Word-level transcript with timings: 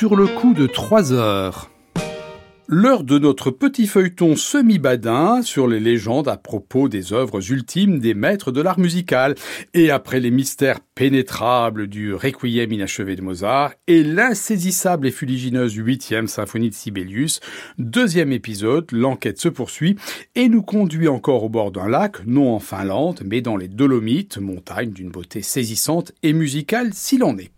sur 0.00 0.16
le 0.16 0.28
coup 0.28 0.54
de 0.54 0.66
3 0.66 1.12
heures. 1.12 1.70
L'heure 2.68 3.04
de 3.04 3.18
notre 3.18 3.50
petit 3.50 3.86
feuilleton 3.86 4.34
semi-badin 4.34 5.42
sur 5.42 5.68
les 5.68 5.78
légendes 5.78 6.26
à 6.26 6.38
propos 6.38 6.88
des 6.88 7.12
œuvres 7.12 7.52
ultimes 7.52 7.98
des 7.98 8.14
maîtres 8.14 8.50
de 8.50 8.62
l'art 8.62 8.78
musical. 8.78 9.34
Et 9.74 9.90
après 9.90 10.18
les 10.18 10.30
mystères 10.30 10.80
pénétrables 10.94 11.86
du 11.86 12.14
Requiem 12.14 12.72
inachevé 12.72 13.14
de 13.14 13.20
Mozart 13.20 13.74
et 13.88 14.02
l'insaisissable 14.02 15.06
et 15.06 15.10
fuligineuse 15.10 15.74
huitième 15.74 16.28
symphonie 16.28 16.70
de 16.70 16.74
Sibelius, 16.74 17.40
deuxième 17.76 18.32
épisode, 18.32 18.90
l'enquête 18.92 19.38
se 19.38 19.50
poursuit 19.50 19.96
et 20.34 20.48
nous 20.48 20.62
conduit 20.62 21.08
encore 21.08 21.44
au 21.44 21.50
bord 21.50 21.72
d'un 21.72 21.90
lac, 21.90 22.26
non 22.26 22.54
en 22.54 22.58
Finlande, 22.58 23.20
mais 23.26 23.42
dans 23.42 23.58
les 23.58 23.68
Dolomites, 23.68 24.38
montagne 24.38 24.92
d'une 24.92 25.10
beauté 25.10 25.42
saisissante 25.42 26.12
et 26.22 26.32
musicale 26.32 26.94
s'il 26.94 27.22
en 27.22 27.36
est. 27.36 27.50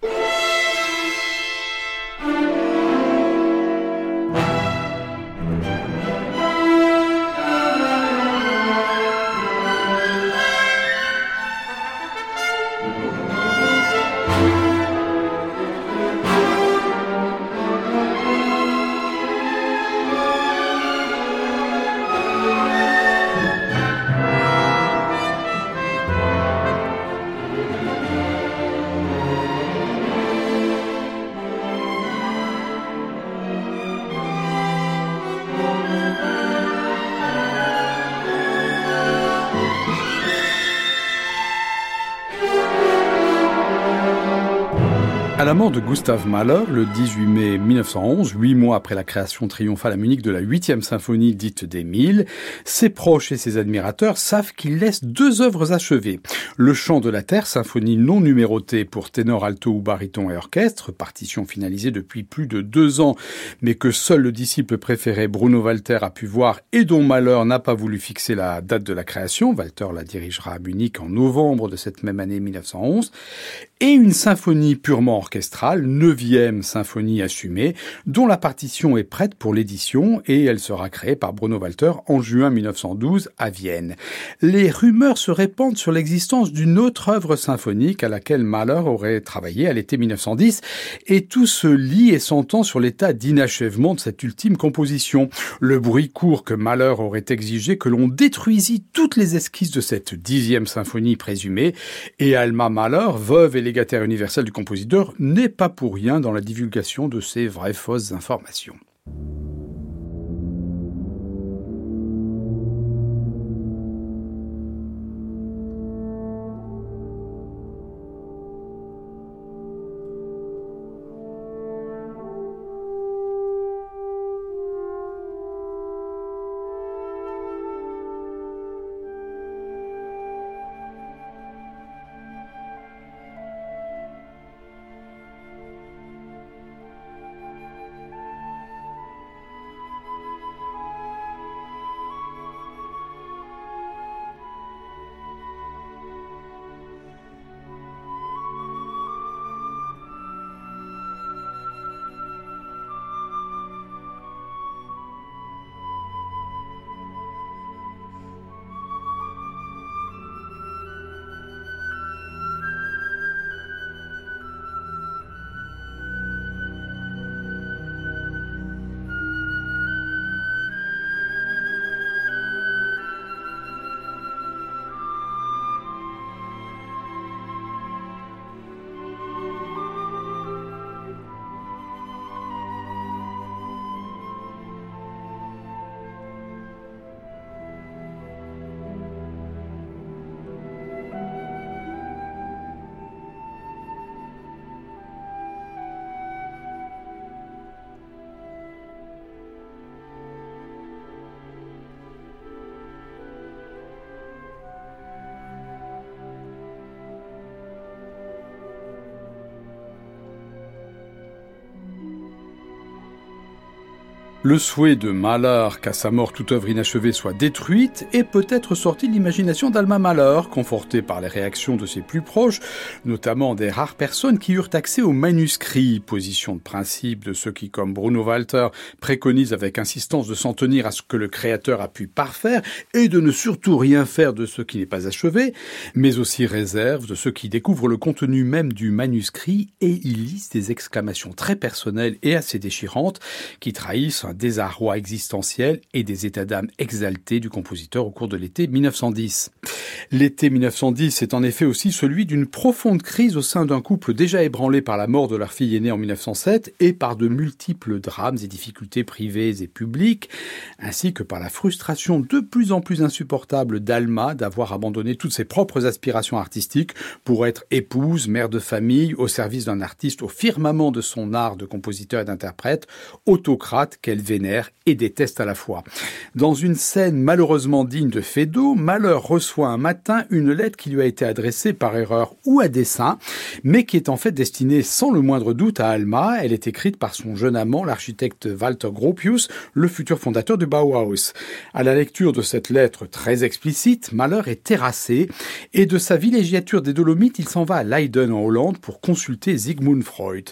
la 45.52 45.58
mort 45.58 45.70
de 45.70 45.80
Gustav 45.80 46.26
Mahler, 46.26 46.62
le 46.70 46.86
18 46.86 47.26
mai 47.26 47.58
1911, 47.58 48.36
huit 48.38 48.54
mois 48.54 48.76
après 48.76 48.94
la 48.94 49.04
création 49.04 49.48
triomphale 49.48 49.92
à 49.92 49.96
Munich 49.98 50.22
de 50.22 50.30
la 50.30 50.38
huitième 50.38 50.80
symphonie 50.80 51.34
dite 51.34 51.66
des 51.66 51.84
Mille, 51.84 52.24
ses 52.64 52.88
proches 52.88 53.32
et 53.32 53.36
ses 53.36 53.58
admirateurs 53.58 54.16
savent 54.16 54.54
qu'il 54.54 54.78
laisse 54.78 55.04
deux 55.04 55.42
œuvres 55.42 55.74
achevées. 55.74 56.20
Le 56.56 56.72
Chant 56.72 57.00
de 57.00 57.10
la 57.10 57.22
Terre, 57.22 57.46
symphonie 57.46 57.98
non 57.98 58.22
numérotée 58.22 58.86
pour 58.86 59.10
ténor, 59.10 59.44
alto 59.44 59.72
ou 59.72 59.82
baryton 59.82 60.30
et 60.30 60.36
orchestre, 60.36 60.90
partition 60.90 61.44
finalisée 61.44 61.90
depuis 61.90 62.22
plus 62.22 62.46
de 62.46 62.62
deux 62.62 63.02
ans, 63.02 63.14
mais 63.60 63.74
que 63.74 63.90
seul 63.90 64.22
le 64.22 64.32
disciple 64.32 64.78
préféré 64.78 65.28
Bruno 65.28 65.60
Walter 65.60 65.98
a 66.00 66.08
pu 66.08 66.24
voir 66.24 66.60
et 66.72 66.86
dont 66.86 67.02
Mahler 67.02 67.42
n'a 67.44 67.58
pas 67.58 67.74
voulu 67.74 67.98
fixer 67.98 68.34
la 68.34 68.62
date 68.62 68.84
de 68.84 68.94
la 68.94 69.04
création. 69.04 69.52
Walter 69.52 69.88
la 69.94 70.04
dirigera 70.04 70.54
à 70.54 70.58
Munich 70.58 70.98
en 70.98 71.10
novembre 71.10 71.68
de 71.68 71.76
cette 71.76 72.04
même 72.04 72.20
année 72.20 72.40
1911. 72.40 73.12
Et 73.84 73.90
une 73.90 74.12
symphonie 74.12 74.76
purement 74.76 75.16
orchestrale, 75.16 75.82
neuvième 75.82 76.62
symphonie 76.62 77.20
assumée, 77.20 77.74
dont 78.06 78.28
la 78.28 78.36
partition 78.36 78.96
est 78.96 79.02
prête 79.02 79.34
pour 79.34 79.52
l'édition 79.52 80.22
et 80.26 80.44
elle 80.44 80.60
sera 80.60 80.88
créée 80.88 81.16
par 81.16 81.32
Bruno 81.32 81.58
Walter 81.58 81.90
en 82.06 82.22
juin 82.22 82.50
1912 82.50 83.30
à 83.38 83.50
Vienne. 83.50 83.96
Les 84.40 84.70
rumeurs 84.70 85.18
se 85.18 85.32
répandent 85.32 85.76
sur 85.76 85.90
l'existence 85.90 86.52
d'une 86.52 86.78
autre 86.78 87.08
œuvre 87.08 87.34
symphonique 87.34 88.04
à 88.04 88.08
laquelle 88.08 88.44
Mahler 88.44 88.82
aurait 88.86 89.20
travaillé 89.20 89.66
à 89.66 89.72
l'été 89.72 89.96
1910 89.96 90.60
et 91.08 91.26
tout 91.26 91.48
se 91.48 91.66
lit 91.66 92.10
et 92.10 92.20
s'entend 92.20 92.62
sur 92.62 92.78
l'état 92.78 93.12
d'inachèvement 93.12 93.96
de 93.96 94.00
cette 94.00 94.22
ultime 94.22 94.56
composition. 94.56 95.28
Le 95.58 95.80
bruit 95.80 96.08
court 96.08 96.44
que 96.44 96.54
Mahler 96.54 96.94
aurait 96.98 97.24
exigé 97.30 97.78
que 97.78 97.88
l'on 97.88 98.06
détruisit 98.06 98.84
toutes 98.92 99.16
les 99.16 99.34
esquisses 99.34 99.72
de 99.72 99.80
cette 99.80 100.14
dixième 100.14 100.68
symphonie 100.68 101.16
présumée 101.16 101.74
et 102.20 102.36
Alma 102.36 102.68
Mahler, 102.68 103.08
veuve 103.16 103.56
et 103.56 103.71
universel 104.02 104.44
du 104.44 104.52
compositeur, 104.52 105.14
n'est 105.18 105.48
pas 105.48 105.68
pour 105.68 105.94
rien 105.94 106.20
dans 106.20 106.32
la 106.32 106.40
divulgation 106.40 107.08
de 107.08 107.20
ces 107.20 107.46
vraies 107.46 107.72
fausses 107.72 108.12
informations. 108.12 108.76
Le 214.44 214.58
souhait 214.58 214.96
de 214.96 215.12
Mahler 215.12 215.68
qu'à 215.80 215.92
sa 215.92 216.10
mort 216.10 216.32
toute 216.32 216.50
œuvre 216.50 216.68
inachevée 216.68 217.12
soit 217.12 217.32
détruite 217.32 218.08
est 218.12 218.24
peut-être 218.24 218.74
sorti 218.74 219.06
de 219.06 219.12
l'imagination 219.12 219.70
d'Alma 219.70 220.00
Mahler, 220.00 220.40
conforté 220.50 221.00
par 221.00 221.20
les 221.20 221.28
réactions 221.28 221.76
de 221.76 221.86
ses 221.86 222.00
plus 222.00 222.22
proches, 222.22 222.58
notamment 223.04 223.54
des 223.54 223.70
rares 223.70 223.94
personnes 223.94 224.40
qui 224.40 224.54
eurent 224.54 224.70
accès 224.72 225.00
aux 225.00 225.12
manuscrits, 225.12 226.00
position 226.00 226.56
de 226.56 226.60
principe 226.60 227.24
de 227.24 227.34
ceux 227.34 227.52
qui, 227.52 227.70
comme 227.70 227.94
Bruno 227.94 228.24
Walter, 228.24 228.66
préconisent 229.00 229.52
avec 229.52 229.78
insistance 229.78 230.26
de 230.26 230.34
s'en 230.34 230.54
tenir 230.54 230.88
à 230.88 230.90
ce 230.90 231.02
que 231.02 231.16
le 231.16 231.28
créateur 231.28 231.80
a 231.80 231.86
pu 231.86 232.08
parfaire 232.08 232.62
et 232.94 233.08
de 233.08 233.20
ne 233.20 233.30
surtout 233.30 233.78
rien 233.78 234.06
faire 234.06 234.32
de 234.32 234.46
ce 234.46 234.62
qui 234.62 234.78
n'est 234.78 234.86
pas 234.86 235.06
achevé, 235.06 235.54
mais 235.94 236.18
aussi 236.18 236.46
réserve 236.46 237.06
de 237.06 237.14
ceux 237.14 237.30
qui 237.30 237.48
découvrent 237.48 237.86
le 237.86 237.96
contenu 237.96 238.42
même 238.42 238.72
du 238.72 238.90
manuscrit 238.90 239.68
et 239.80 240.00
y 240.02 240.14
lisent 240.14 240.50
des 240.50 240.72
exclamations 240.72 241.32
très 241.32 241.54
personnelles 241.54 242.18
et 242.24 242.34
assez 242.34 242.58
déchirantes 242.58 243.20
qui 243.60 243.72
trahissent 243.72 244.24
désarroi 244.32 244.98
existentiel 244.98 245.80
et 245.94 246.04
des 246.04 246.26
états 246.26 246.44
d'âme 246.44 246.68
exaltés 246.78 247.40
du 247.40 247.50
compositeur 247.50 248.06
au 248.06 248.10
cours 248.10 248.28
de 248.28 248.36
l'été 248.36 248.66
1910. 248.66 249.50
L'été 250.10 250.50
1910 250.50 251.22
est 251.22 251.34
en 251.34 251.42
effet 251.42 251.64
aussi 251.64 251.92
celui 251.92 252.26
d'une 252.26 252.46
profonde 252.46 253.02
crise 253.02 253.36
au 253.36 253.42
sein 253.42 253.64
d'un 253.64 253.80
couple 253.80 254.14
déjà 254.14 254.42
ébranlé 254.42 254.82
par 254.82 254.96
la 254.96 255.06
mort 255.06 255.28
de 255.28 255.36
leur 255.36 255.52
fille 255.52 255.76
aînée 255.76 255.90
en 255.90 255.98
1907 255.98 256.74
et 256.80 256.92
par 256.92 257.16
de 257.16 257.28
multiples 257.28 258.00
drames 258.00 258.38
et 258.42 258.48
difficultés 258.48 259.04
privées 259.04 259.62
et 259.62 259.68
publiques, 259.68 260.28
ainsi 260.78 261.12
que 261.12 261.22
par 261.22 261.40
la 261.40 261.48
frustration 261.48 262.20
de 262.20 262.40
plus 262.40 262.72
en 262.72 262.80
plus 262.80 263.02
insupportable 263.02 263.80
d'Alma 263.80 264.34
d'avoir 264.34 264.72
abandonné 264.72 265.16
toutes 265.16 265.32
ses 265.32 265.44
propres 265.44 265.86
aspirations 265.86 266.38
artistiques 266.38 266.92
pour 267.24 267.46
être 267.46 267.64
épouse, 267.70 268.28
mère 268.28 268.48
de 268.48 268.58
famille, 268.58 269.14
au 269.14 269.28
service 269.28 269.66
d'un 269.66 269.80
artiste 269.80 270.22
au 270.22 270.28
firmament 270.28 270.90
de 270.90 271.00
son 271.00 271.34
art 271.34 271.56
de 271.56 271.64
compositeur 271.64 272.22
et 272.22 272.24
d'interprète, 272.24 272.86
autocrate 273.26 273.98
qu'elle 274.00 274.21
vénère 274.22 274.70
et 274.86 274.94
déteste 274.94 275.40
à 275.40 275.44
la 275.44 275.54
fois. 275.54 275.84
Dans 276.34 276.54
une 276.54 276.74
scène 276.74 277.20
malheureusement 277.20 277.84
digne 277.84 278.08
de 278.08 278.20
Fédo, 278.20 278.74
Malheur 278.74 279.26
reçoit 279.26 279.68
un 279.68 279.76
matin 279.76 280.24
une 280.30 280.52
lettre 280.52 280.76
qui 280.76 280.90
lui 280.90 281.02
a 281.02 281.06
été 281.06 281.24
adressée 281.24 281.72
par 281.72 281.96
erreur 281.96 282.34
ou 282.44 282.60
à 282.60 282.68
dessein, 282.68 283.18
mais 283.64 283.84
qui 283.84 283.96
est 283.96 284.08
en 284.08 284.16
fait 284.16 284.32
destinée 284.32 284.82
sans 284.82 285.10
le 285.10 285.20
moindre 285.20 285.52
doute 285.52 285.80
à 285.80 285.88
Alma. 285.88 286.38
Elle 286.42 286.52
est 286.52 286.66
écrite 286.66 286.96
par 286.96 287.14
son 287.14 287.36
jeune 287.36 287.56
amant, 287.56 287.84
l'architecte 287.84 288.48
Walter 288.60 288.90
Gropius, 288.92 289.48
le 289.74 289.88
futur 289.88 290.18
fondateur 290.18 290.58
du 290.58 290.66
Bauhaus. 290.66 291.32
À 291.74 291.82
la 291.82 291.94
lecture 291.94 292.32
de 292.32 292.42
cette 292.42 292.70
lettre 292.70 293.06
très 293.06 293.44
explicite, 293.44 294.12
Malheur 294.12 294.48
est 294.48 294.62
terrassé 294.62 295.28
et 295.72 295.86
de 295.86 295.98
sa 295.98 296.16
villégiature 296.16 296.82
des 296.82 296.92
Dolomites, 296.92 297.38
il 297.38 297.48
s'en 297.48 297.64
va 297.64 297.76
à 297.76 297.84
Leiden 297.84 298.32
en 298.32 298.44
Hollande 298.44 298.78
pour 298.78 299.00
consulter 299.00 299.56
Sigmund 299.56 300.02
Freud. 300.02 300.50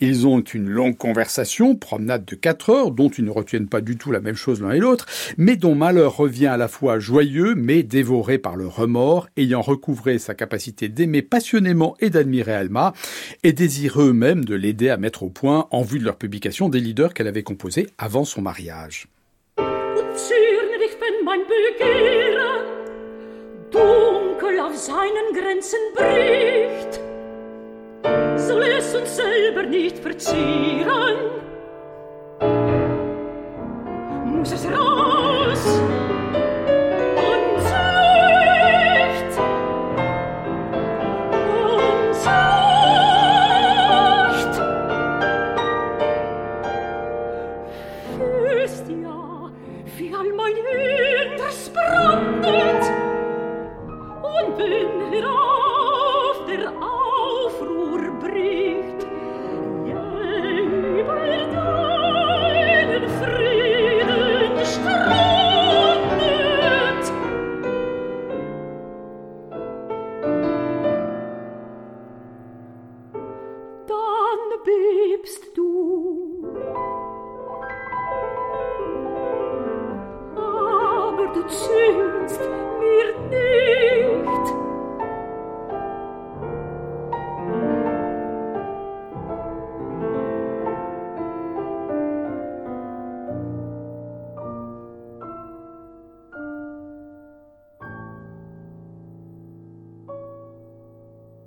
Ils 0.00 0.26
ont 0.26 0.40
une 0.40 0.68
longue 0.68 0.96
conversation, 0.96 1.74
promenade 1.76 2.24
de 2.24 2.34
4 2.34 2.70
heures, 2.70 2.90
dont 2.90 3.03
ils 3.10 3.24
ne 3.24 3.30
retiennent 3.30 3.68
pas 3.68 3.80
du 3.80 3.96
tout 3.96 4.10
la 4.10 4.20
même 4.20 4.36
chose 4.36 4.60
l'un 4.60 4.72
et 4.72 4.78
l'autre, 4.78 5.06
mais 5.36 5.56
dont 5.56 5.74
Malheur 5.74 6.16
revient 6.16 6.46
à 6.46 6.56
la 6.56 6.68
fois 6.68 6.98
joyeux, 6.98 7.54
mais 7.54 7.82
dévoré 7.82 8.38
par 8.38 8.56
le 8.56 8.66
remords, 8.66 9.28
ayant 9.36 9.62
recouvré 9.62 10.18
sa 10.18 10.34
capacité 10.34 10.88
d'aimer 10.88 11.22
passionnément 11.22 11.96
et 12.00 12.10
d'admirer 12.10 12.54
Alma, 12.54 12.92
et 13.42 13.52
désireux 13.52 14.12
même 14.12 14.44
de 14.44 14.54
l'aider 14.54 14.90
à 14.90 14.96
mettre 14.96 15.22
au 15.22 15.30
point, 15.30 15.68
en 15.70 15.82
vue 15.82 15.98
de 15.98 16.04
leur 16.04 16.16
publication, 16.16 16.68
des 16.68 16.80
leaders 16.80 17.14
qu'elle 17.14 17.28
avait 17.28 17.42
composés 17.42 17.88
avant 17.98 18.24
son 18.24 18.42
mariage. 18.42 19.08
Muss 34.44 34.52
es 34.52 35.23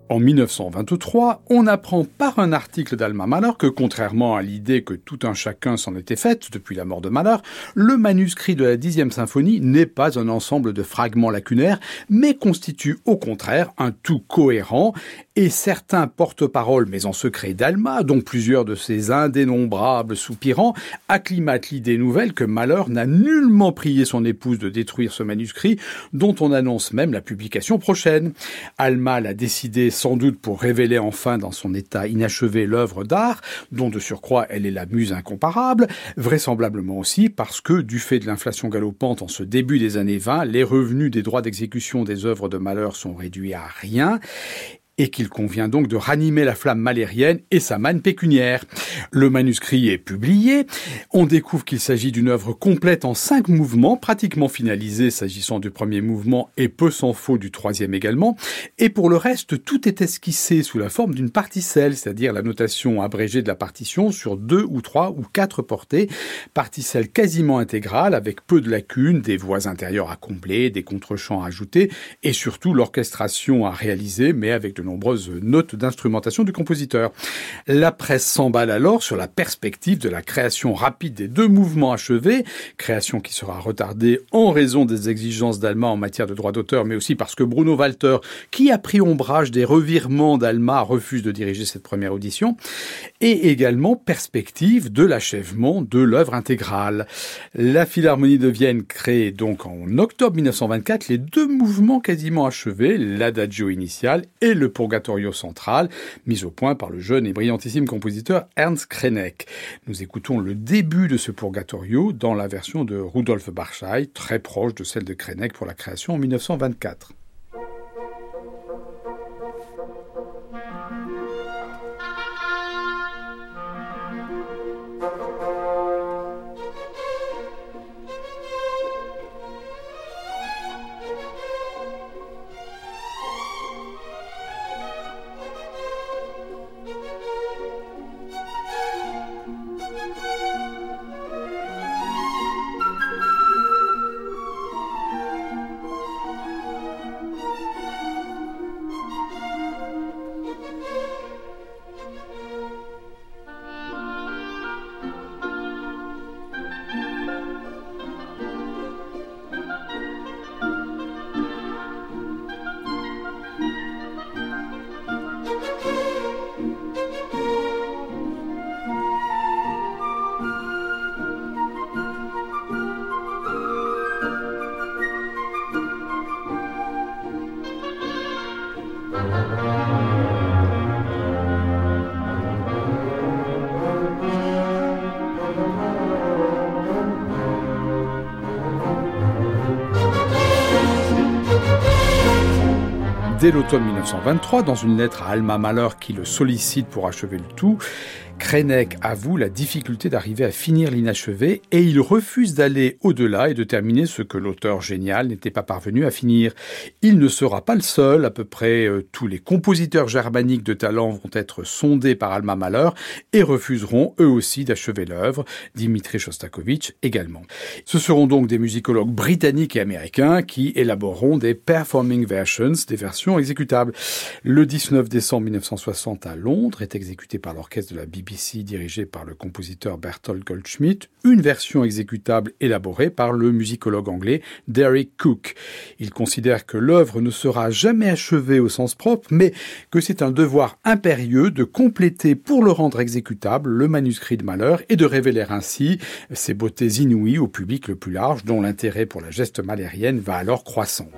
En 0.09 0.19
1923, 0.19 1.41
on 1.49 1.67
apprend 1.67 2.05
par 2.05 2.39
un 2.39 2.53
article 2.53 2.95
d'Alma 2.95 3.27
Mahler 3.27 3.51
que, 3.59 3.67
contrairement 3.67 4.37
à 4.37 4.41
l'idée 4.41 4.81
que 4.81 4.93
tout 4.93 5.19
un 5.23 5.33
chacun 5.33 5.75
s'en 5.75 5.97
était 5.97 6.15
faite 6.15 6.47
depuis 6.53 6.77
la 6.77 6.85
mort 6.85 7.01
de 7.01 7.09
Mahler, 7.09 7.35
le 7.75 7.97
manuscrit 7.97 8.55
de 8.55 8.63
la 8.63 8.77
dixième 8.77 9.11
symphonie 9.11 9.59
n'est 9.59 9.85
pas 9.85 10.17
un 10.17 10.29
ensemble 10.29 10.71
de 10.71 10.81
fragments 10.81 11.29
lacunaires, 11.29 11.81
mais 12.09 12.35
constitue 12.35 12.99
au 13.03 13.17
contraire 13.17 13.73
un 13.77 13.91
tout 13.91 14.19
cohérent 14.19 14.93
et 15.35 15.49
certains 15.49 16.07
porte-parole, 16.07 16.87
mais 16.89 17.05
en 17.05 17.13
secret 17.13 17.53
d'Alma, 17.53 18.03
dont 18.03 18.21
plusieurs 18.21 18.63
de 18.63 18.75
ses 18.75 19.11
indénombrables 19.11 20.15
soupirants, 20.15 20.73
acclimatent 21.09 21.69
l'idée 21.69 21.97
nouvelle 21.97 22.31
que 22.33 22.45
Mahler 22.45 22.83
n'a 22.87 23.05
nullement 23.05 23.73
prié 23.73 24.05
son 24.05 24.23
épouse 24.23 24.57
de 24.57 24.69
détruire 24.69 25.11
ce 25.11 25.23
manuscrit, 25.23 25.77
dont 26.13 26.33
on 26.39 26.53
annonce 26.53 26.93
même 26.93 27.11
la 27.11 27.21
publication 27.21 27.77
prochaine. 27.77 28.31
Alma 28.77 29.19
l'a 29.19 29.33
décidé 29.33 29.91
sans 29.97 30.15
doute 30.15 30.39
pour 30.39 30.61
révéler 30.61 30.99
enfin 30.99 31.37
dans 31.37 31.51
son 31.51 31.73
état 31.73 32.07
inachevé 32.07 32.65
l'œuvre 32.65 33.03
d'art, 33.03 33.41
dont 33.71 33.89
de 33.89 33.99
surcroît 33.99 34.45
elle 34.49 34.65
est 34.65 34.71
la 34.71 34.85
muse 34.85 35.11
incomparable, 35.11 35.87
vraisemblablement 36.15 36.97
aussi 36.97 37.29
parce 37.29 37.61
que, 37.61 37.81
du 37.81 37.99
fait 37.99 38.19
de 38.19 38.27
l'inflation 38.27 38.69
galopante 38.69 39.21
en 39.21 39.27
ce 39.27 39.43
début 39.43 39.79
des 39.79 39.97
années 39.97 40.17
20, 40.17 40.45
les 40.45 40.63
revenus 40.63 41.11
des 41.11 41.23
droits 41.23 41.41
d'exécution 41.41 42.03
des 42.03 42.25
œuvres 42.25 42.47
de 42.47 42.57
Mahler 42.57 42.89
sont 42.93 43.15
réduits 43.15 43.53
à 43.53 43.65
rien, 43.65 44.19
et 44.97 45.09
qu'il 45.09 45.29
convient 45.29 45.67
donc 45.67 45.87
de 45.87 45.95
ranimer 45.95 46.43
la 46.43 46.55
flamme 46.55 46.79
malérienne 46.79 47.39
et 47.51 47.59
sa 47.59 47.77
manne 47.77 48.01
pécuniaire. 48.01 48.63
Le 49.11 49.29
manuscrit 49.29 49.89
est 49.89 49.97
publié, 49.97 50.65
on 51.11 51.25
découvre 51.25 51.65
qu'il 51.65 51.79
s'agit 51.79 52.11
d'une 52.11 52.29
œuvre 52.29 52.53
complète 52.53 53.05
en 53.05 53.13
cinq 53.13 53.47
mouvements, 53.47 53.97
pratiquement 53.97 54.47
finalisée 54.47 55.11
s'agissant 55.11 55.59
du 55.59 55.69
premier 55.69 56.01
mouvement 56.01 56.49
et 56.57 56.67
peu 56.67 56.91
s'en 56.91 57.13
faut 57.13 57.37
du 57.37 57.51
troisième 57.51 57.93
également, 57.93 58.37
et 58.79 58.89
pour 58.89 59.09
le 59.09 59.17
reste 59.17 59.63
tout 59.63 59.87
est 59.87 60.01
esquissé 60.01 60.63
sous 60.63 60.79
la 60.79 60.89
forme 60.89 61.13
d'une 61.13 61.29
particelle, 61.29 61.95
c'est-à-dire 61.95 62.33
la 62.33 62.41
notation 62.41 63.01
abrégée 63.01 63.41
de 63.41 63.47
la 63.47 63.55
partition 63.55 64.11
sur 64.11 64.37
deux 64.37 64.65
ou 64.67 64.81
trois 64.81 65.11
ou 65.11 65.23
quatre 65.31 65.61
portées, 65.61 66.09
particelle 66.53 67.09
quasiment 67.09 67.59
intégrale 67.59 68.15
avec 68.15 68.45
peu 68.45 68.61
de 68.61 68.69
lacunes, 68.69 69.21
des 69.21 69.37
voix 69.37 69.67
intérieures 69.67 70.09
à 70.09 70.15
combler, 70.15 70.69
des 70.69 70.83
contrechants 70.83 71.43
à 71.43 71.47
ajouter 71.47 71.91
et 72.23 72.33
surtout 72.33 72.73
l'orchestration 72.73 73.65
à 73.65 73.71
réaliser 73.71 74.33
mais 74.33 74.51
avec 74.51 74.75
de 74.75 74.81
nombreuses 74.87 75.29
notes 75.41 75.75
d'instrumentation 75.75 76.43
du 76.43 76.51
compositeur. 76.51 77.11
La 77.67 77.91
presse 77.91 78.25
s'emballe 78.25 78.71
alors 78.71 79.03
sur 79.03 79.15
la 79.15 79.27
perspective 79.27 79.99
de 79.99 80.09
la 80.09 80.21
création 80.21 80.73
rapide 80.73 81.13
des 81.13 81.27
deux 81.27 81.47
mouvements 81.47 81.91
achevés, 81.91 82.43
création 82.77 83.19
qui 83.19 83.33
sera 83.33 83.59
retardée 83.59 84.21
en 84.31 84.51
raison 84.51 84.85
des 84.85 85.09
exigences 85.09 85.59
d'Alma 85.59 85.87
en 85.87 85.97
matière 85.97 86.27
de 86.27 86.33
droit 86.33 86.51
d'auteur, 86.51 86.85
mais 86.85 86.95
aussi 86.95 87.15
parce 87.15 87.35
que 87.35 87.43
Bruno 87.43 87.75
Walter, 87.75 88.17
qui 88.51 88.71
a 88.71 88.77
pris 88.77 89.01
ombrage 89.01 89.51
des 89.51 89.65
revirements 89.65 90.37
d'Alma, 90.37 90.81
refuse 90.81 91.21
de 91.21 91.31
diriger 91.31 91.65
cette 91.65 91.83
première 91.83 92.13
audition, 92.13 92.57
et 93.21 93.49
également 93.49 93.95
perspective 93.95 94.91
de 94.91 95.03
l'achèvement 95.03 95.81
de 95.81 95.99
l'œuvre 95.99 96.33
intégrale. 96.33 97.07
La 97.53 97.85
Philharmonie 97.85 98.37
de 98.37 98.47
Vienne 98.47 98.83
crée 98.83 99.31
donc 99.31 99.65
en 99.65 99.97
octobre 99.97 100.35
1924 100.35 101.07
les 101.09 101.17
deux 101.17 101.47
mouvements 101.47 101.99
quasiment 101.99 102.45
achevés, 102.45 102.97
l'adagio 102.97 103.69
initial 103.69 104.23
et 104.41 104.53
le 104.53 104.69
Purgatorio 104.77 105.31
central, 105.31 105.89
mis 106.27 106.43
au 106.43 106.51
point 106.51 106.75
par 106.75 106.91
le 106.91 106.99
jeune 106.99 107.25
et 107.25 107.33
brillantissime 107.33 107.87
compositeur 107.87 108.47
Ernst 108.55 108.85
Krenek. 108.85 109.47
Nous 109.87 110.03
écoutons 110.03 110.39
le 110.39 110.53
début 110.53 111.07
de 111.07 111.17
ce 111.17 111.31
Purgatorio 111.31 112.13
dans 112.13 112.35
la 112.35 112.47
version 112.47 112.85
de 112.85 112.95
Rudolf 112.95 113.49
Barschai, 113.49 114.05
très 114.13 114.37
proche 114.37 114.75
de 114.75 114.83
celle 114.83 115.03
de 115.03 115.15
Krenek 115.15 115.53
pour 115.53 115.65
la 115.65 115.73
création 115.73 116.13
en 116.13 116.19
1924. 116.19 117.13
L'automne 193.51 193.85
1923, 193.85 194.63
dans 194.63 194.75
une 194.75 194.97
lettre 194.97 195.23
à 195.23 195.27
Alma 195.27 195.57
Mahler 195.57 195.87
qui 196.01 196.11
le 196.11 196.25
sollicite 196.25 196.87
pour 196.87 197.07
achever 197.07 197.37
le 197.37 197.45
tout, 197.55 197.77
Krenec 198.47 198.95
avoue 199.01 199.35
la 199.35 199.49
difficulté 199.49 200.07
d'arriver 200.07 200.45
à 200.45 200.51
finir 200.51 200.89
l'inachevé 200.89 201.61
et 201.73 201.81
il 201.81 201.99
refuse 201.99 202.53
d'aller 202.53 202.97
au-delà 203.01 203.49
et 203.49 203.53
de 203.53 203.65
terminer 203.65 204.05
ce 204.05 204.21
que 204.21 204.37
l'auteur 204.37 204.81
génial 204.81 205.27
n'était 205.27 205.51
pas 205.51 205.63
parvenu 205.63 206.05
à 206.05 206.11
finir. 206.11 206.53
Il 207.01 207.19
ne 207.19 207.27
sera 207.27 207.65
pas 207.65 207.75
le 207.75 207.81
seul, 207.81 208.23
à 208.23 208.29
peu 208.29 208.45
près 208.45 208.85
euh, 208.85 209.05
tous 209.11 209.27
les 209.27 209.39
compositeurs 209.39 210.07
germaniques 210.07 210.63
de 210.63 210.73
talent 210.73 211.09
vont 211.09 211.29
être 211.33 211.65
sondés 211.65 212.15
par 212.15 212.31
Alma 212.31 212.55
Mahler 212.55 212.87
et 213.33 213.43
refuseront 213.43 214.15
eux 214.21 214.29
aussi 214.29 214.63
d'achever 214.63 215.03
l'œuvre, 215.03 215.43
Dimitri 215.75 216.17
Shostakovich 216.17 216.93
également. 217.03 217.41
Ce 217.83 217.99
seront 217.99 218.27
donc 218.27 218.47
des 218.47 218.59
musicologues 218.59 219.11
britanniques 219.11 219.75
et 219.75 219.81
américains 219.81 220.41
qui 220.41 220.71
élaboreront 220.77 221.37
des 221.37 221.53
performing 221.53 222.25
versions, 222.25 222.71
des 222.87 222.95
versions 222.95 223.39
exécutables. 223.39 223.91
Le 224.43 224.65
19 224.65 225.09
décembre 225.09 225.43
1960 225.43 226.25
à 226.25 226.37
Londres 226.37 226.81
est 226.81 226.95
exécuté 226.95 227.39
par 227.39 227.53
l'orchestre 227.53 227.91
de 227.91 227.99
la 227.99 228.05
BBC 228.05 228.36
BBC 228.37 228.63
dirigé 228.63 229.07
par 229.07 229.25
le 229.25 229.33
compositeur 229.33 229.97
Bertolt 229.97 230.45
Goldschmidt, 230.45 231.07
une 231.23 231.41
version 231.41 231.83
exécutable 231.83 232.53
élaborée 232.59 233.09
par 233.09 233.31
le 233.31 233.51
musicologue 233.51 234.09
anglais 234.09 234.43
Derek 234.67 235.17
Cook. 235.17 235.55
Il 235.97 236.11
considère 236.11 236.67
que 236.67 236.77
l'œuvre 236.77 237.19
ne 237.19 237.31
sera 237.31 237.71
jamais 237.71 238.09
achevée 238.09 238.59
au 238.59 238.69
sens 238.69 238.93
propre, 238.93 239.27
mais 239.31 239.53
que 239.89 240.01
c'est 240.01 240.21
un 240.21 240.29
devoir 240.29 240.77
impérieux 240.83 241.49
de 241.49 241.63
compléter 241.63 242.35
pour 242.35 242.63
le 242.63 242.69
rendre 242.69 242.99
exécutable 242.99 243.71
le 243.71 243.87
manuscrit 243.87 244.37
de 244.37 244.43
Malheur 244.43 244.83
et 244.87 244.97
de 244.97 245.05
révéler 245.05 245.45
ainsi 245.49 245.97
ses 246.31 246.53
beautés 246.53 247.01
inouïes 247.01 247.39
au 247.39 247.47
public 247.47 247.87
le 247.87 247.95
plus 247.95 248.11
large 248.11 248.45
dont 248.45 248.61
l'intérêt 248.61 249.07
pour 249.07 249.21
la 249.21 249.31
geste 249.31 249.63
malérienne 249.63 250.19
va 250.19 250.35
alors 250.35 250.63
croissant. 250.63 251.09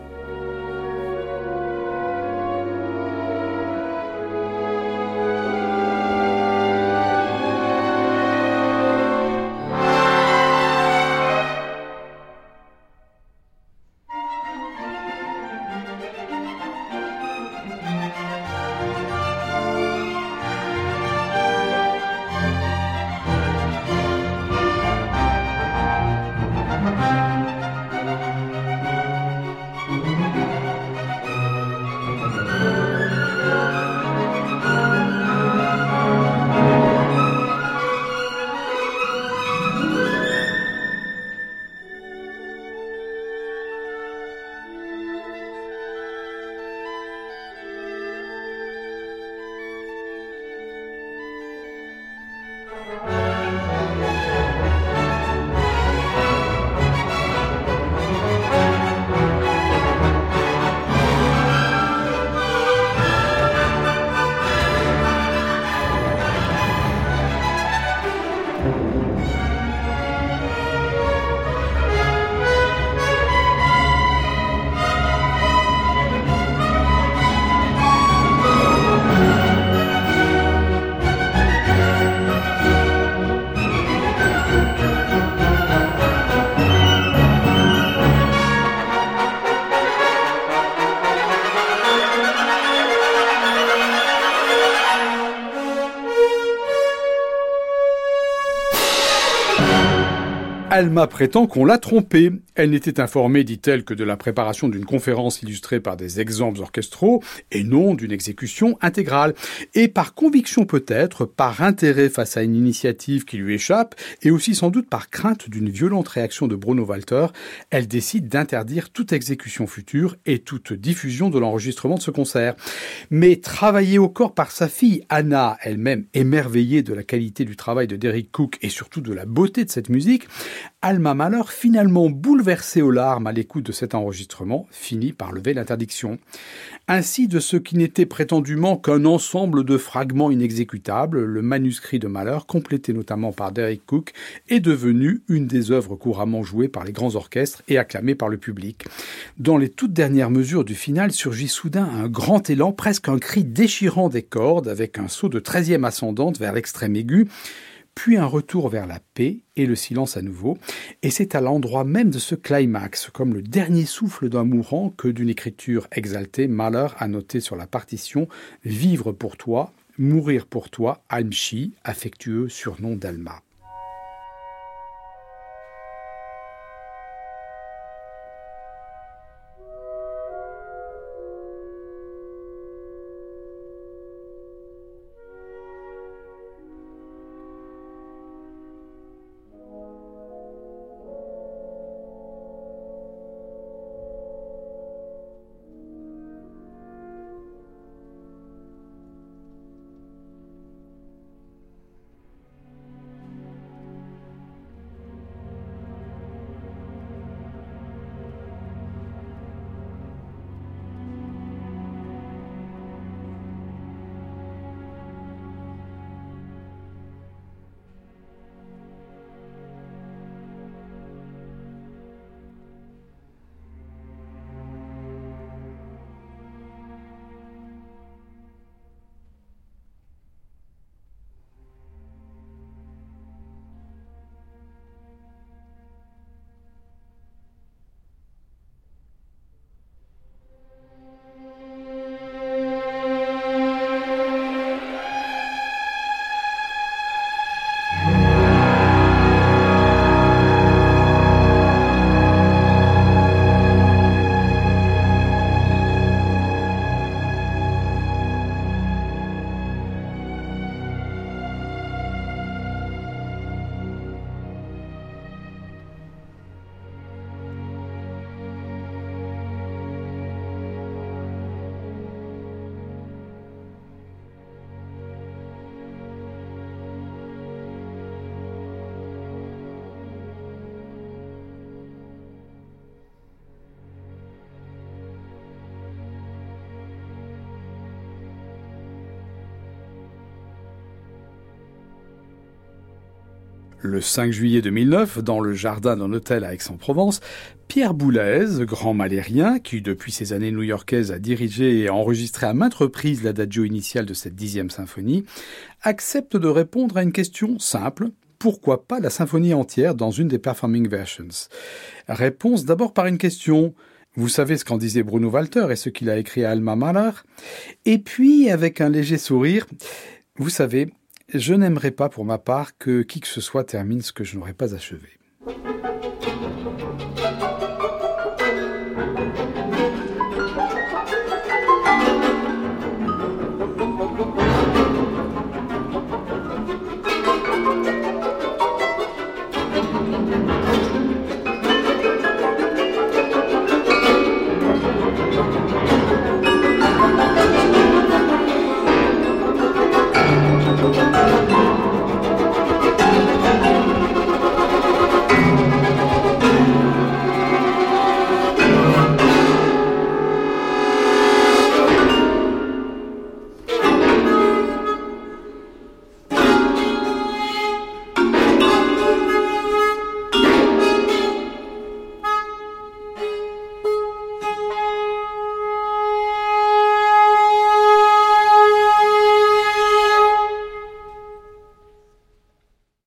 Alma 100.79 101.07
prétend 101.07 101.45
qu'on 101.45 101.65
l'a 101.65 101.77
trompée. 101.77 102.31
Elle 102.55 102.69
n'était 102.69 103.01
informée, 103.01 103.43
dit-elle, 103.43 103.83
que 103.83 103.93
de 103.93 104.05
la 104.05 104.15
préparation 104.15 104.69
d'une 104.69 104.85
conférence 104.85 105.41
illustrée 105.41 105.81
par 105.81 105.97
des 105.97 106.21
exemples 106.21 106.61
orchestraux 106.61 107.21
et 107.51 107.65
non 107.65 107.95
d'une 107.95 108.13
exécution 108.13 108.77
intégrale. 108.79 109.33
Et 109.73 109.89
par 109.89 110.13
conviction 110.13 110.65
peut-être, 110.65 111.25
par 111.25 111.61
intérêt 111.63 112.07
face 112.07 112.37
à 112.37 112.43
une 112.43 112.55
initiative 112.55 113.25
qui 113.25 113.35
lui 113.35 113.55
échappe, 113.55 113.93
et 114.21 114.31
aussi 114.31 114.55
sans 114.55 114.69
doute 114.69 114.87
par 114.87 115.09
crainte 115.09 115.49
d'une 115.49 115.69
violente 115.69 116.07
réaction 116.07 116.47
de 116.47 116.55
Bruno 116.55 116.85
Walter, 116.85 117.27
elle 117.71 117.89
décide 117.89 118.29
d'interdire 118.29 118.89
toute 118.89 119.11
exécution 119.11 119.67
future 119.67 120.15
et 120.25 120.39
toute 120.39 120.71
diffusion 120.71 121.29
de 121.29 121.39
l'enregistrement 121.39 121.95
de 121.95 122.01
ce 122.01 122.11
concert. 122.11 122.55
Mais 123.09 123.35
travaillée 123.35 123.99
au 123.99 124.07
corps 124.07 124.33
par 124.33 124.51
sa 124.51 124.69
fille 124.69 125.03
Anna, 125.09 125.57
elle-même 125.61 126.05
émerveillée 126.13 126.83
de 126.83 126.93
la 126.93 127.03
qualité 127.03 127.43
du 127.43 127.57
travail 127.57 127.87
de 127.87 127.97
Derek 127.97 128.31
Cook 128.31 128.57
et 128.61 128.69
surtout 128.69 129.01
de 129.01 129.11
la 129.11 129.25
beauté 129.25 129.65
de 129.65 129.69
cette 129.69 129.89
musique, 129.89 130.29
Alma 130.81 131.13
Mahler, 131.13 131.41
finalement 131.49 132.09
bouleversée 132.09 132.81
aux 132.81 132.91
larmes 132.91 133.27
à 133.27 133.31
l'écoute 133.31 133.65
de 133.65 133.71
cet 133.71 133.95
enregistrement, 133.95 134.65
finit 134.71 135.11
par 135.11 135.31
lever 135.31 135.53
l'interdiction. 135.53 136.19
Ainsi, 136.87 137.27
de 137.27 137.39
ce 137.39 137.57
qui 137.57 137.75
n'était 137.75 138.05
prétendument 138.05 138.77
qu'un 138.77 139.05
ensemble 139.05 139.65
de 139.65 139.77
fragments 139.77 140.31
inexécutables, 140.31 141.23
le 141.23 141.41
manuscrit 141.41 141.99
de 141.99 142.07
Mahler, 142.07 142.39
complété 142.47 142.93
notamment 142.93 143.31
par 143.31 143.51
Derek 143.51 143.85
Cook, 143.85 144.13
est 144.47 144.61
devenu 144.61 145.21
une 145.27 145.47
des 145.47 145.71
œuvres 145.71 145.95
couramment 145.95 146.43
jouées 146.43 146.69
par 146.69 146.85
les 146.85 146.93
grands 146.93 147.15
orchestres 147.15 147.61
et 147.67 147.77
acclamées 147.77 148.15
par 148.15 148.29
le 148.29 148.37
public. 148.37 148.85
Dans 149.37 149.57
les 149.57 149.69
toutes 149.69 149.93
dernières 149.93 150.31
mesures 150.31 150.65
du 150.65 150.75
final 150.75 151.11
surgit 151.11 151.49
soudain 151.49 151.89
un 151.93 152.07
grand 152.07 152.49
élan, 152.49 152.71
presque 152.71 153.09
un 153.09 153.19
cri 153.19 153.43
déchirant 153.43 154.09
des 154.09 154.23
cordes, 154.23 154.67
avec 154.67 154.97
un 154.97 155.07
saut 155.07 155.29
de 155.29 155.39
treizième 155.39 155.85
ascendante 155.85 156.39
vers 156.39 156.53
l'extrême 156.53 156.95
aigu, 156.95 157.27
puis 157.99 158.15
un 158.15 158.25
retour 158.25 158.69
vers 158.69 158.87
la 158.87 159.01
paix 159.13 159.39
et 159.57 159.65
le 159.65 159.75
silence 159.75 160.15
à 160.15 160.21
nouveau. 160.21 160.57
Et 161.03 161.09
c'est 161.09 161.35
à 161.35 161.41
l'endroit 161.41 161.83
même 161.83 162.11
de 162.11 162.17
ce 162.17 162.33
climax, 162.33 163.09
comme 163.11 163.33
le 163.33 163.41
dernier 163.41 163.83
souffle 163.83 164.29
d'un 164.29 164.45
mourant, 164.45 164.93
que 164.95 165.09
d'une 165.09 165.27
écriture 165.27 165.85
exaltée, 165.91 166.47
Mahler 166.47 166.87
a 166.97 167.09
noté 167.09 167.41
sur 167.41 167.57
la 167.57 167.67
partition 167.67 168.29
Vivre 168.63 169.11
pour 169.11 169.35
toi, 169.35 169.73
mourir 169.97 170.45
pour 170.45 170.69
toi, 170.69 171.03
Almchi, 171.09 171.73
affectueux 171.83 172.47
surnom 172.47 172.95
d'Alma. 172.95 173.41
Le 293.81 294.01
5 294.01 294.33
juillet 294.33 294.61
2009, 294.61 295.19
dans 295.19 295.39
le 295.39 295.53
jardin 295.53 295.95
d'un 295.95 296.11
hôtel 296.11 296.43
à 296.43 296.53
Aix-en-Provence, 296.53 297.21
Pierre 297.69 297.93
Boulez, 297.93 298.65
grand 298.65 298.93
malérien, 298.93 299.59
qui 299.59 299.81
depuis 299.81 300.11
ses 300.11 300.33
années 300.33 300.51
new-yorkaises 300.51 301.13
a 301.13 301.19
dirigé 301.19 301.79
et 301.79 301.89
enregistré 301.89 302.45
à 302.45 302.53
maintes 302.53 302.73
reprises 302.73 303.23
l'adagio 303.23 303.63
initial 303.63 304.05
de 304.05 304.13
cette 304.13 304.35
dixième 304.35 304.69
symphonie, 304.69 305.23
accepte 305.81 306.35
de 306.35 306.49
répondre 306.49 306.97
à 306.97 307.03
une 307.03 307.13
question 307.13 307.57
simple. 307.57 308.09
Pourquoi 308.37 308.85
pas 308.85 308.99
la 308.99 309.09
symphonie 309.09 309.53
entière 309.53 309.95
dans 309.95 310.11
une 310.11 310.27
des 310.27 310.39
performing 310.39 310.89
versions? 310.89 311.47
Réponse 312.09 312.65
d'abord 312.65 312.93
par 312.93 313.05
une 313.05 313.17
question. 313.17 313.73
Vous 314.15 314.27
savez 314.27 314.57
ce 314.57 314.65
qu'en 314.65 314.77
disait 314.77 315.03
Bruno 315.03 315.29
Walter 315.29 315.67
et 315.69 315.77
ce 315.77 315.87
qu'il 315.87 316.09
a 316.09 316.17
écrit 316.17 316.43
à 316.43 316.51
Alma 316.51 316.75
Mahler 316.75 317.11
Et 317.85 317.99
puis, 317.99 318.49
avec 318.49 318.81
un 318.81 318.89
léger 318.89 319.17
sourire, 319.17 319.67
vous 320.35 320.49
savez, 320.49 320.89
je 321.33 321.53
n'aimerais 321.53 321.91
pas 321.91 322.09
pour 322.09 322.25
ma 322.25 322.37
part 322.37 322.77
que 322.77 323.01
qui 323.01 323.19
que 323.19 323.27
ce 323.27 323.41
soit 323.41 323.63
termine 323.63 324.01
ce 324.01 324.11
que 324.11 324.23
je 324.23 324.37
n'aurais 324.37 324.53
pas 324.53 324.73
achevé. 324.73 325.18